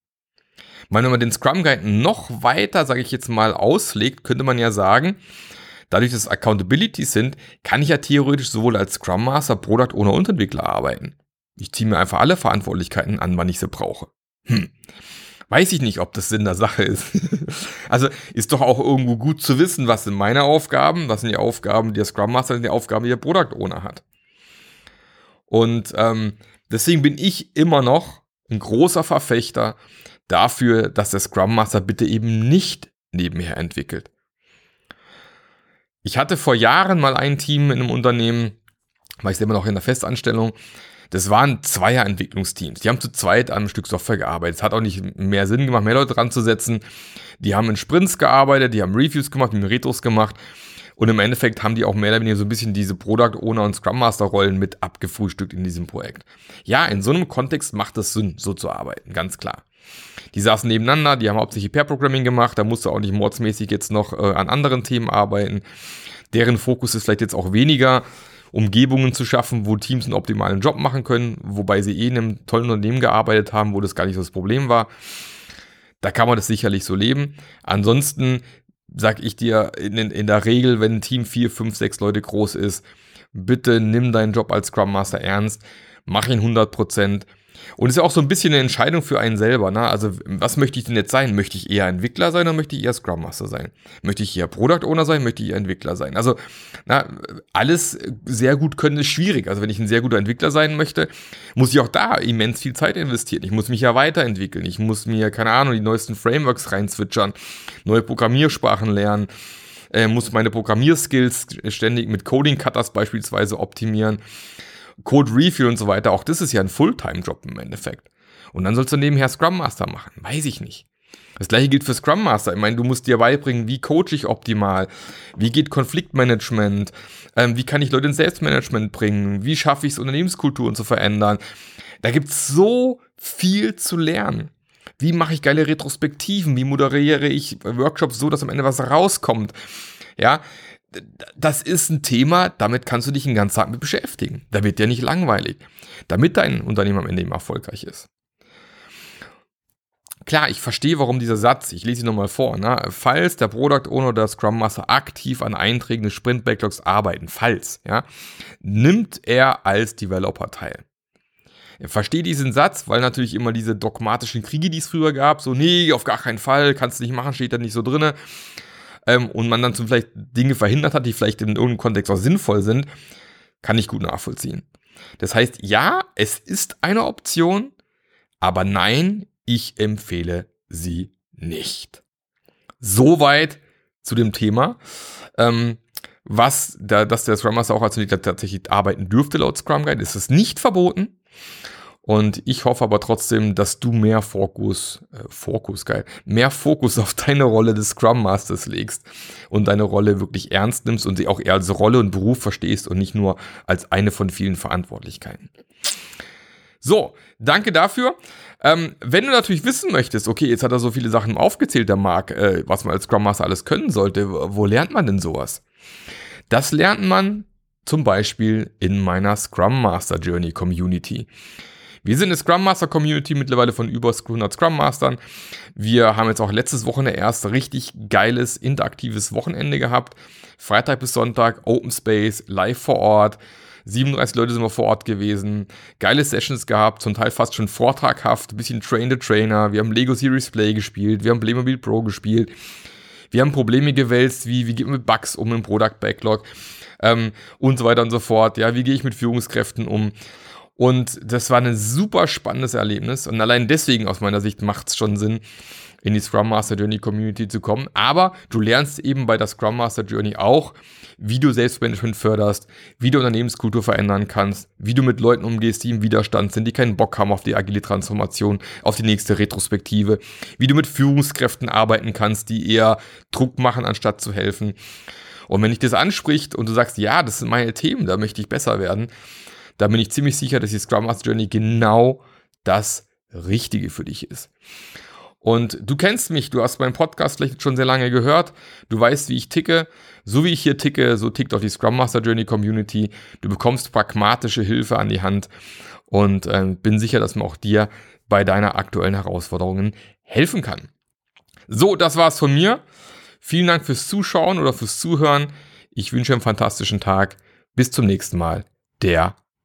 Wenn 0.88 1.08
man 1.08 1.20
den 1.20 1.32
Scrum 1.32 1.62
Guide 1.62 1.88
noch 1.88 2.42
weiter, 2.42 2.84
sage 2.86 3.00
ich 3.00 3.10
jetzt 3.10 3.28
mal, 3.28 3.52
auslegt, 3.52 4.24
könnte 4.24 4.44
man 4.44 4.58
ja 4.58 4.72
sagen, 4.72 5.16
dadurch, 5.88 6.10
dass 6.10 6.22
es 6.22 6.28
Accountability 6.28 7.04
sind, 7.04 7.36
kann 7.62 7.82
ich 7.82 7.88
ja 7.88 7.98
theoretisch 7.98 8.50
sowohl 8.50 8.76
als 8.76 8.94
Scrum 8.94 9.24
Master, 9.24 9.56
Product 9.56 9.94
Owner 9.94 10.12
und 10.12 10.28
Entwickler 10.28 10.68
arbeiten. 10.68 11.16
Ich 11.56 11.72
ziehe 11.72 11.88
mir 11.88 11.98
einfach 11.98 12.20
alle 12.20 12.36
Verantwortlichkeiten 12.36 13.18
an, 13.18 13.36
wann 13.36 13.48
ich 13.48 13.58
sie 13.58 13.68
brauche. 13.68 14.08
Hm. 14.46 14.70
Weiß 15.48 15.72
ich 15.72 15.82
nicht, 15.82 15.98
ob 15.98 16.12
das 16.12 16.28
Sinn 16.28 16.44
der 16.44 16.54
Sache 16.54 16.84
ist. 16.84 17.06
also 17.88 18.08
ist 18.34 18.52
doch 18.52 18.60
auch 18.60 18.78
irgendwo 18.78 19.16
gut 19.16 19.42
zu 19.42 19.58
wissen, 19.58 19.88
was 19.88 20.04
sind 20.04 20.14
meine 20.14 20.44
Aufgaben, 20.44 21.08
was 21.08 21.20
sind 21.20 21.30
die 21.30 21.36
Aufgaben, 21.36 21.88
die 21.88 21.98
der 21.98 22.04
Scrum 22.04 22.32
Master 22.32 22.54
und 22.54 22.62
die 22.62 22.68
Aufgaben, 22.68 23.04
die 23.04 23.10
der 23.10 23.16
Product 23.16 23.56
Owner 23.56 23.82
hat. 23.82 24.04
Und 25.50 25.92
ähm, 25.96 26.34
deswegen 26.70 27.02
bin 27.02 27.18
ich 27.18 27.54
immer 27.56 27.82
noch 27.82 28.22
ein 28.48 28.60
großer 28.60 29.04
Verfechter 29.04 29.76
dafür, 30.28 30.88
dass 30.88 31.10
der 31.10 31.20
Scrum 31.20 31.54
Master 31.54 31.80
bitte 31.80 32.06
eben 32.06 32.48
nicht 32.48 32.90
nebenher 33.10 33.56
entwickelt. 33.56 34.10
Ich 36.02 36.16
hatte 36.16 36.36
vor 36.36 36.54
Jahren 36.54 37.00
mal 37.00 37.16
ein 37.16 37.36
Team 37.36 37.72
in 37.72 37.80
einem 37.80 37.90
Unternehmen, 37.90 38.52
war 39.22 39.32
ich 39.32 39.36
selber 39.36 39.52
noch 39.52 39.66
in 39.66 39.74
der 39.74 39.82
Festanstellung. 39.82 40.52
Das 41.10 41.28
waren 41.28 41.64
Zweier-Entwicklungsteams. 41.64 42.80
Die 42.80 42.88
haben 42.88 43.00
zu 43.00 43.10
zweit 43.10 43.50
an 43.50 43.58
einem 43.58 43.68
Stück 43.68 43.88
Software 43.88 44.18
gearbeitet. 44.18 44.56
Es 44.56 44.62
hat 44.62 44.72
auch 44.72 44.80
nicht 44.80 45.18
mehr 45.18 45.48
Sinn 45.48 45.66
gemacht, 45.66 45.82
mehr 45.82 45.94
Leute 45.94 46.14
dran 46.14 46.30
zu 46.30 46.40
setzen. 46.40 46.80
Die 47.40 47.56
haben 47.56 47.68
in 47.68 47.76
Sprints 47.76 48.16
gearbeitet, 48.16 48.72
die 48.72 48.82
haben 48.82 48.94
Reviews 48.94 49.32
gemacht, 49.32 49.52
die 49.52 49.56
haben 49.56 49.64
Retros 49.64 50.00
gemacht. 50.00 50.36
Und 51.00 51.08
im 51.08 51.18
Endeffekt 51.18 51.62
haben 51.62 51.76
die 51.76 51.86
auch 51.86 51.94
mehr 51.94 52.10
oder 52.10 52.20
weniger 52.20 52.36
so 52.36 52.44
ein 52.44 52.50
bisschen 52.50 52.74
diese 52.74 52.94
Product 52.94 53.40
Owner 53.40 53.62
und 53.62 53.74
Scrum 53.74 53.98
Master 53.98 54.26
Rollen 54.26 54.58
mit 54.58 54.82
abgefrühstückt 54.82 55.54
in 55.54 55.64
diesem 55.64 55.86
Projekt. 55.86 56.26
Ja, 56.64 56.84
in 56.84 57.00
so 57.00 57.10
einem 57.10 57.26
Kontext 57.26 57.72
macht 57.72 57.96
es 57.96 58.12
Sinn, 58.12 58.34
so 58.36 58.52
zu 58.52 58.68
arbeiten, 58.70 59.14
ganz 59.14 59.38
klar. 59.38 59.62
Die 60.34 60.42
saßen 60.42 60.68
nebeneinander, 60.68 61.16
die 61.16 61.30
haben 61.30 61.38
hauptsächlich 61.38 61.72
Pair 61.72 61.84
Programming 61.84 62.22
gemacht, 62.22 62.58
da 62.58 62.64
musste 62.64 62.90
auch 62.90 63.00
nicht 63.00 63.14
mordsmäßig 63.14 63.70
jetzt 63.70 63.90
noch 63.90 64.12
äh, 64.12 64.34
an 64.34 64.50
anderen 64.50 64.84
Themen 64.84 65.08
arbeiten. 65.08 65.62
Deren 66.34 66.58
Fokus 66.58 66.94
ist 66.94 67.04
vielleicht 67.04 67.22
jetzt 67.22 67.34
auch 67.34 67.54
weniger, 67.54 68.02
Umgebungen 68.52 69.14
zu 69.14 69.24
schaffen, 69.24 69.64
wo 69.64 69.78
Teams 69.78 70.04
einen 70.04 70.12
optimalen 70.12 70.60
Job 70.60 70.76
machen 70.76 71.02
können, 71.02 71.38
wobei 71.42 71.80
sie 71.80 71.98
eh 71.98 72.08
in 72.08 72.18
einem 72.18 72.46
tollen 72.46 72.68
Unternehmen 72.68 73.00
gearbeitet 73.00 73.54
haben, 73.54 73.72
wo 73.72 73.80
das 73.80 73.94
gar 73.94 74.04
nicht 74.04 74.16
so 74.16 74.20
das 74.20 74.32
Problem 74.32 74.68
war. 74.68 74.88
Da 76.02 76.10
kann 76.10 76.28
man 76.28 76.36
das 76.36 76.46
sicherlich 76.46 76.84
so 76.84 76.94
leben. 76.94 77.36
Ansonsten 77.62 78.40
sag 78.96 79.20
ich 79.22 79.36
dir 79.36 79.72
in, 79.78 79.96
in 79.96 80.26
der 80.26 80.44
Regel, 80.44 80.80
wenn 80.80 80.96
ein 80.96 81.00
Team 81.00 81.24
vier, 81.24 81.50
fünf, 81.50 81.76
sechs 81.76 82.00
Leute 82.00 82.20
groß 82.20 82.54
ist, 82.54 82.84
bitte 83.32 83.80
nimm 83.80 84.12
deinen 84.12 84.32
Job 84.32 84.52
als 84.52 84.68
Scrum 84.68 84.92
Master 84.92 85.20
ernst, 85.20 85.62
mach 86.04 86.28
ihn 86.28 86.40
100 86.40 86.70
Prozent 86.70 87.26
und 87.76 87.88
es 87.88 87.94
ist 87.94 87.96
ja 87.98 88.02
auch 88.02 88.10
so 88.10 88.20
ein 88.20 88.28
bisschen 88.28 88.52
eine 88.52 88.62
Entscheidung 88.62 89.02
für 89.02 89.18
einen 89.18 89.36
selber. 89.36 89.70
Ne? 89.70 89.80
Also, 89.80 90.12
was 90.24 90.56
möchte 90.56 90.78
ich 90.78 90.84
denn 90.84 90.96
jetzt 90.96 91.10
sein? 91.10 91.34
Möchte 91.34 91.56
ich 91.56 91.70
eher 91.70 91.86
Entwickler 91.86 92.32
sein 92.32 92.46
oder 92.46 92.52
möchte 92.52 92.76
ich 92.76 92.84
eher 92.84 92.92
Scrum 92.92 93.22
Master 93.22 93.48
sein? 93.48 93.70
Möchte 94.02 94.22
ich 94.22 94.36
eher 94.36 94.46
Product 94.46 94.84
Owner 94.84 95.04
sein? 95.04 95.22
Möchte 95.22 95.42
ich 95.42 95.50
eher 95.50 95.56
Entwickler 95.56 95.96
sein? 95.96 96.16
Also, 96.16 96.36
na, 96.84 97.08
alles 97.52 97.98
sehr 98.24 98.56
gut 98.56 98.76
können 98.76 98.98
ist 98.98 99.08
schwierig. 99.08 99.48
Also, 99.48 99.62
wenn 99.62 99.70
ich 99.70 99.78
ein 99.78 99.88
sehr 99.88 100.00
guter 100.00 100.18
Entwickler 100.18 100.50
sein 100.50 100.76
möchte, 100.76 101.08
muss 101.54 101.70
ich 101.70 101.80
auch 101.80 101.88
da 101.88 102.16
immens 102.16 102.60
viel 102.60 102.74
Zeit 102.74 102.96
investieren. 102.96 103.42
Ich 103.44 103.50
muss 103.50 103.68
mich 103.68 103.80
ja 103.80 103.94
weiterentwickeln. 103.94 104.64
Ich 104.66 104.78
muss 104.78 105.06
mir, 105.06 105.30
keine 105.30 105.52
Ahnung, 105.52 105.74
die 105.74 105.80
neuesten 105.80 106.14
Frameworks 106.14 106.72
reinzwitschern, 106.72 107.32
neue 107.84 108.02
Programmiersprachen 108.02 108.90
lernen. 108.90 109.28
Äh, 109.92 110.06
muss 110.06 110.32
meine 110.32 110.50
Programmierskills 110.50 111.46
ständig 111.68 112.08
mit 112.08 112.24
Coding 112.24 112.58
Cutters 112.58 112.92
beispielsweise 112.92 113.58
optimieren. 113.58 114.20
Code 115.04 115.32
Review 115.32 115.68
und 115.68 115.76
so 115.76 115.86
weiter, 115.86 116.12
auch 116.12 116.24
das 116.24 116.40
ist 116.40 116.52
ja 116.52 116.60
ein 116.60 116.68
Fulltime-Job 116.68 117.44
im 117.46 117.58
Endeffekt. 117.58 118.10
Und 118.52 118.64
dann 118.64 118.74
sollst 118.74 118.92
du 118.92 118.96
nebenher 118.96 119.28
Scrum 119.28 119.58
Master 119.58 119.88
machen. 119.88 120.12
Weiß 120.16 120.44
ich 120.44 120.60
nicht. 120.60 120.86
Das 121.38 121.48
gleiche 121.48 121.68
gilt 121.68 121.84
für 121.84 121.94
Scrum 121.94 122.22
Master. 122.22 122.52
Ich 122.52 122.58
meine, 122.58 122.76
du 122.76 122.84
musst 122.84 123.06
dir 123.06 123.18
beibringen, 123.18 123.66
wie 123.66 123.80
coach 123.80 124.12
ich 124.12 124.26
optimal, 124.26 124.88
wie 125.36 125.50
geht 125.50 125.70
Konfliktmanagement, 125.70 126.92
ähm, 127.36 127.56
wie 127.56 127.64
kann 127.64 127.82
ich 127.82 127.90
Leute 127.90 128.08
ins 128.08 128.18
Selbstmanagement 128.18 128.92
bringen, 128.92 129.44
wie 129.44 129.56
schaffe 129.56 129.86
ich 129.86 129.94
es, 129.94 129.98
Unternehmenskulturen 129.98 130.74
zu 130.74 130.84
verändern. 130.84 131.38
Da 132.02 132.10
gibt 132.10 132.28
es 132.28 132.48
so 132.48 133.00
viel 133.16 133.76
zu 133.76 133.96
lernen. 133.96 134.50
Wie 134.98 135.12
mache 135.12 135.32
ich 135.32 135.40
geile 135.40 135.66
Retrospektiven? 135.66 136.56
Wie 136.56 136.64
moderiere 136.64 137.26
ich 137.26 137.58
Workshops 137.64 138.18
so, 138.18 138.28
dass 138.28 138.42
am 138.42 138.50
Ende 138.50 138.64
was 138.64 138.80
rauskommt? 138.80 139.52
Ja, 140.18 140.42
das 141.36 141.62
ist 141.62 141.90
ein 141.90 142.02
Thema, 142.02 142.48
damit 142.48 142.86
kannst 142.86 143.06
du 143.06 143.12
dich 143.12 143.24
den 143.24 143.34
ganzen 143.34 143.56
Tag 143.56 143.70
mit 143.70 143.80
beschäftigen. 143.80 144.46
Da 144.50 144.64
wird 144.64 144.78
dir 144.78 144.86
nicht 144.86 145.02
langweilig, 145.02 145.58
damit 146.08 146.36
dein 146.36 146.60
Unternehmen 146.60 146.98
am 146.98 147.06
Ende 147.06 147.22
eben 147.22 147.32
erfolgreich 147.32 147.84
ist. 147.84 148.08
Klar, 150.26 150.50
ich 150.50 150.60
verstehe, 150.60 150.98
warum 150.98 151.18
dieser 151.18 151.36
Satz, 151.36 151.72
ich 151.72 151.84
lese 151.84 152.02
ihn 152.02 152.06
nochmal 152.06 152.28
vor, 152.28 152.58
ne? 152.58 152.82
falls 152.90 153.36
der 153.36 153.48
Product 153.48 153.88
Owner 153.88 154.08
oder 154.08 154.28
Scrum 154.28 154.58
Master 154.58 154.90
aktiv 154.90 155.42
an 155.42 155.54
Einträgen 155.54 156.02
des 156.04 156.12
Sprint 156.12 156.44
Backlogs 156.44 156.80
arbeiten, 156.80 157.26
falls, 157.28 157.80
ja, 157.86 158.04
nimmt 158.60 159.26
er 159.26 159.66
als 159.66 159.96
Developer 159.96 160.50
teil. 160.50 160.84
Ich 161.78 161.90
verstehe 161.90 162.22
diesen 162.22 162.52
Satz, 162.52 162.86
weil 162.86 163.00
natürlich 163.00 163.34
immer 163.34 163.52
diese 163.52 163.74
dogmatischen 163.74 164.42
Kriege, 164.42 164.68
die 164.68 164.78
es 164.78 164.88
früher 164.88 165.14
gab, 165.14 165.40
so, 165.40 165.54
nee, 165.54 165.90
auf 165.92 166.04
gar 166.04 166.18
keinen 166.18 166.38
Fall, 166.38 166.74
kannst 166.74 167.00
du 167.00 167.04
nicht 167.04 167.14
machen, 167.14 167.32
steht 167.32 167.54
da 167.54 167.58
nicht 167.58 167.72
so 167.72 167.80
drinne 167.80 168.14
ähm, 169.06 169.30
und 169.30 169.48
man 169.48 169.62
dann 169.62 169.74
zum 169.74 169.88
vielleicht 169.88 170.10
Dinge 170.14 170.54
verhindert 170.54 170.94
hat, 170.94 171.06
die 171.06 171.12
vielleicht 171.12 171.42
in 171.42 171.48
irgendeinem 171.48 171.78
Kontext 171.78 172.10
auch 172.10 172.16
sinnvoll 172.16 172.62
sind, 172.62 172.86
kann 173.62 173.78
ich 173.78 173.88
gut 173.88 174.02
nachvollziehen. 174.02 174.62
Das 175.18 175.34
heißt, 175.34 175.58
ja, 175.62 176.04
es 176.14 176.38
ist 176.38 176.78
eine 176.82 177.04
Option, 177.04 177.72
aber 178.38 178.64
nein, 178.64 179.26
ich 179.44 179.78
empfehle 179.78 180.46
sie 180.68 181.14
nicht. 181.32 182.02
Soweit 182.80 183.58
zu 184.02 184.14
dem 184.14 184.32
Thema. 184.32 184.78
Ähm, 185.38 185.78
was, 186.24 186.76
da, 186.80 187.04
dass 187.04 187.24
der 187.24 187.36
Scrum 187.36 187.54
Master 187.54 187.74
auch 187.74 187.82
als 187.82 187.96
Entwickler 187.96 188.22
tatsächlich 188.22 188.70
arbeiten 188.70 189.08
dürfte 189.08 189.38
laut 189.38 189.58
Scrum 189.58 189.84
Guide, 189.84 190.02
ist 190.02 190.14
es 190.14 190.30
nicht 190.30 190.60
verboten. 190.60 191.20
Und 192.10 192.42
ich 192.44 192.64
hoffe 192.64 192.82
aber 192.82 192.98
trotzdem, 192.98 193.54
dass 193.54 193.78
du 193.78 193.92
mehr 193.92 194.20
Fokus, 194.20 194.98
äh, 195.12 195.18
Fokus, 195.28 195.84
geil, 195.84 196.04
mehr 196.24 196.50
Fokus 196.50 196.98
auf 196.98 197.14
deine 197.14 197.44
Rolle 197.44 197.72
des 197.72 197.90
Scrum 197.90 198.24
Masters 198.24 198.66
legst 198.66 199.04
und 199.48 199.68
deine 199.68 199.84
Rolle 199.84 200.18
wirklich 200.18 200.50
ernst 200.50 200.86
nimmst 200.86 201.06
und 201.06 201.14
sie 201.14 201.28
auch 201.28 201.38
eher 201.38 201.52
als 201.52 201.70
Rolle 201.78 202.00
und 202.00 202.10
Beruf 202.10 202.40
verstehst 202.40 202.88
und 202.88 202.98
nicht 202.98 203.14
nur 203.14 203.36
als 203.64 203.92
eine 203.92 204.10
von 204.10 204.28
vielen 204.28 204.56
Verantwortlichkeiten. 204.56 205.50
So, 206.80 207.14
danke 207.38 207.70
dafür. 207.70 208.16
Ähm, 208.60 208.96
wenn 209.00 209.26
du 209.26 209.30
natürlich 209.30 209.62
wissen 209.62 209.92
möchtest, 209.92 210.26
okay, 210.26 210.46
jetzt 210.46 210.64
hat 210.64 210.72
er 210.72 210.80
so 210.80 210.90
viele 210.90 211.10
Sachen 211.10 211.36
aufgezählt, 211.36 211.88
der 211.88 211.94
Marc, 211.94 212.32
äh, 212.32 212.64
was 212.66 212.84
man 212.84 212.92
als 212.92 213.04
Scrum 213.04 213.22
Master 213.22 213.44
alles 213.44 213.64
können 213.64 213.90
sollte, 213.90 214.28
wo 214.28 214.66
lernt 214.66 214.90
man 214.90 215.06
denn 215.06 215.20
sowas? 215.20 215.62
Das 216.48 216.72
lernt 216.72 217.04
man 217.04 217.44
zum 217.84 218.02
Beispiel 218.02 218.74
in 218.80 218.98
meiner 218.98 219.36
Scrum 219.36 219.80
Master 219.80 220.18
Journey 220.18 220.50
Community. 220.50 221.28
Wir 222.02 222.16
sind 222.16 222.28
eine 222.28 222.36
Scrum 222.36 222.64
Master 222.64 222.86
Community 222.86 223.34
mittlerweile 223.34 223.72
von 223.72 223.88
über 223.88 224.10
100 224.10 224.54
Scrum 224.54 224.74
Mastern. 224.74 225.18
Wir 225.74 226.16
haben 226.16 226.28
jetzt 226.28 226.40
auch 226.40 226.50
letztes 226.50 226.86
Wochenende 226.86 227.18
erst 227.20 227.44
richtig 227.50 227.92
geiles 228.08 228.56
interaktives 228.56 229.34
Wochenende 229.34 229.78
gehabt. 229.78 230.14
Freitag 230.56 231.00
bis 231.00 231.12
Sonntag 231.12 231.60
Open 231.64 231.90
Space, 231.90 232.44
live 232.46 232.78
vor 232.78 232.96
Ort. 232.96 233.38
37 233.84 234.34
Leute 234.34 234.54
sind 234.54 234.62
wir 234.62 234.70
vor 234.70 234.86
Ort 234.86 235.04
gewesen. 235.04 235.66
Geile 235.98 236.24
Sessions 236.24 236.66
gehabt, 236.66 237.02
zum 237.02 237.12
Teil 237.12 237.30
fast 237.30 237.54
schon 237.54 237.68
vortraghaft. 237.68 238.56
Bisschen 238.56 238.80
Train 238.80 239.10
the 239.10 239.16
Trainer. 239.16 239.72
Wir 239.72 239.80
haben 239.80 239.92
Lego 239.92 240.14
Series 240.14 240.50
Play 240.50 240.72
gespielt. 240.72 241.22
Wir 241.22 241.32
haben 241.32 241.40
Playmobil 241.40 241.76
Pro 241.76 242.00
gespielt. 242.00 242.50
Wir 243.30 243.42
haben 243.42 243.52
Probleme 243.52 243.92
gewälzt, 243.92 244.46
wie, 244.46 244.66
wie 244.66 244.74
geht 244.74 244.86
man 244.86 244.96
mit 244.96 245.06
Bugs 245.06 245.36
um 245.36 245.52
im 245.52 245.62
Product 245.62 246.00
Backlog 246.00 246.44
ähm, 247.02 247.32
und 247.58 247.78
so 247.78 247.84
weiter 247.84 248.02
und 248.02 248.10
so 248.10 248.20
fort. 248.20 248.56
Ja, 248.56 248.74
wie 248.74 248.84
gehe 248.84 248.94
ich 248.94 249.04
mit 249.04 249.14
Führungskräften 249.14 249.86
um? 249.86 250.12
Und 250.80 251.20
das 251.22 251.50
war 251.50 251.60
ein 251.60 251.76
super 251.76 252.26
spannendes 252.26 252.72
Erlebnis. 252.72 253.26
Und 253.26 253.38
allein 253.38 253.68
deswegen 253.68 254.08
aus 254.08 254.22
meiner 254.22 254.40
Sicht 254.40 254.62
macht 254.62 254.88
es 254.88 254.96
schon 254.96 255.18
Sinn, 255.18 255.40
in 256.00 256.14
die 256.14 256.20
Scrum 256.20 256.48
Master 256.48 256.74
Journey 256.74 256.96
Community 256.96 257.48
zu 257.48 257.60
kommen. 257.60 257.88
Aber 257.92 258.32
du 258.48 258.60
lernst 258.60 258.98
eben 258.98 259.26
bei 259.26 259.36
der 259.36 259.46
Scrum 259.46 259.76
Master 259.76 260.04
Journey 260.04 260.36
auch, 260.36 260.72
wie 261.18 261.38
du 261.38 261.52
Selbstmanagement 261.52 262.16
förderst, 262.16 262.66
wie 262.98 263.10
du 263.10 263.18
Unternehmenskultur 263.18 263.82
verändern 263.82 264.26
kannst, 264.26 264.70
wie 264.78 264.94
du 264.94 265.02
mit 265.02 265.20
Leuten 265.20 265.44
umgehst, 265.44 265.84
die 265.84 265.90
im 265.90 266.00
Widerstand 266.00 266.52
sind, 266.52 266.64
die 266.64 266.72
keinen 266.72 266.96
Bock 266.96 267.18
haben 267.18 267.30
auf 267.30 267.42
die 267.42 267.56
agile 267.56 267.82
Transformation, 267.82 268.58
auf 268.82 268.96
die 268.96 269.02
nächste 269.02 269.38
Retrospektive, 269.38 270.18
wie 270.56 270.66
du 270.66 270.74
mit 270.74 270.86
Führungskräften 270.86 271.68
arbeiten 271.68 272.14
kannst, 272.14 272.48
die 272.48 272.72
eher 272.72 272.96
Druck 273.32 273.58
machen, 273.58 273.84
anstatt 273.84 274.22
zu 274.22 274.32
helfen. 274.32 274.72
Und 275.46 275.60
wenn 275.60 275.72
dich 275.72 275.80
das 275.80 275.92
anspricht 275.92 276.54
und 276.54 276.70
du 276.70 276.72
sagst, 276.72 276.96
ja, 276.96 277.22
das 277.22 277.40
sind 277.40 277.50
meine 277.50 277.74
Themen, 277.74 278.06
da 278.06 278.16
möchte 278.16 278.40
ich 278.40 278.48
besser 278.48 278.78
werden, 278.78 279.08
da 279.80 279.88
bin 279.88 280.00
ich 280.00 280.10
ziemlich 280.10 280.36
sicher, 280.36 280.60
dass 280.60 280.70
die 280.70 280.78
Scrum 280.78 281.06
Master 281.06 281.30
Journey 281.30 281.46
genau 281.46 282.22
das 282.64 283.08
Richtige 283.32 283.88
für 283.88 284.04
dich 284.04 284.30
ist. 284.30 284.50
Und 285.38 285.78
du 285.80 285.96
kennst 285.96 286.30
mich, 286.30 286.50
du 286.50 286.62
hast 286.62 286.80
meinen 286.80 286.92
Podcast 286.92 287.38
vielleicht 287.38 287.62
schon 287.62 287.76
sehr 287.76 287.86
lange 287.86 288.10
gehört, 288.10 288.52
du 288.90 289.00
weißt, 289.00 289.30
wie 289.30 289.36
ich 289.36 289.48
ticke. 289.48 289.88
So 290.22 290.44
wie 290.44 290.52
ich 290.52 290.60
hier 290.60 290.76
ticke, 290.76 291.16
so 291.16 291.30
tickt 291.30 291.54
auch 291.54 291.60
die 291.60 291.70
Scrum 291.70 291.96
Master 291.96 292.20
Journey 292.20 292.44
Community. 292.44 293.08
Du 293.40 293.48
bekommst 293.48 293.90
pragmatische 293.90 294.62
Hilfe 294.62 294.98
an 294.98 295.08
die 295.08 295.22
Hand 295.22 295.48
und 296.04 296.44
äh, 296.44 296.76
bin 296.80 296.98
sicher, 296.98 297.20
dass 297.20 297.36
man 297.36 297.46
auch 297.46 297.56
dir 297.56 297.88
bei 298.28 298.44
deiner 298.44 298.76
aktuellen 298.76 299.14
Herausforderungen 299.14 299.94
helfen 300.20 300.60
kann. 300.60 300.90
So, 301.68 301.96
das 301.96 302.16
war's 302.16 302.38
von 302.38 302.52
mir. 302.52 302.82
Vielen 303.40 303.68
Dank 303.68 303.86
fürs 303.86 304.08
Zuschauen 304.08 304.58
oder 304.58 304.74
fürs 304.74 305.00
Zuhören. 305.00 305.46
Ich 305.90 306.12
wünsche 306.12 306.34
einen 306.34 306.42
fantastischen 306.42 307.00
Tag. 307.00 307.38
Bis 307.74 307.90
zum 307.90 308.04
nächsten 308.04 308.36
Mal. 308.36 308.66
Der 309.00 309.36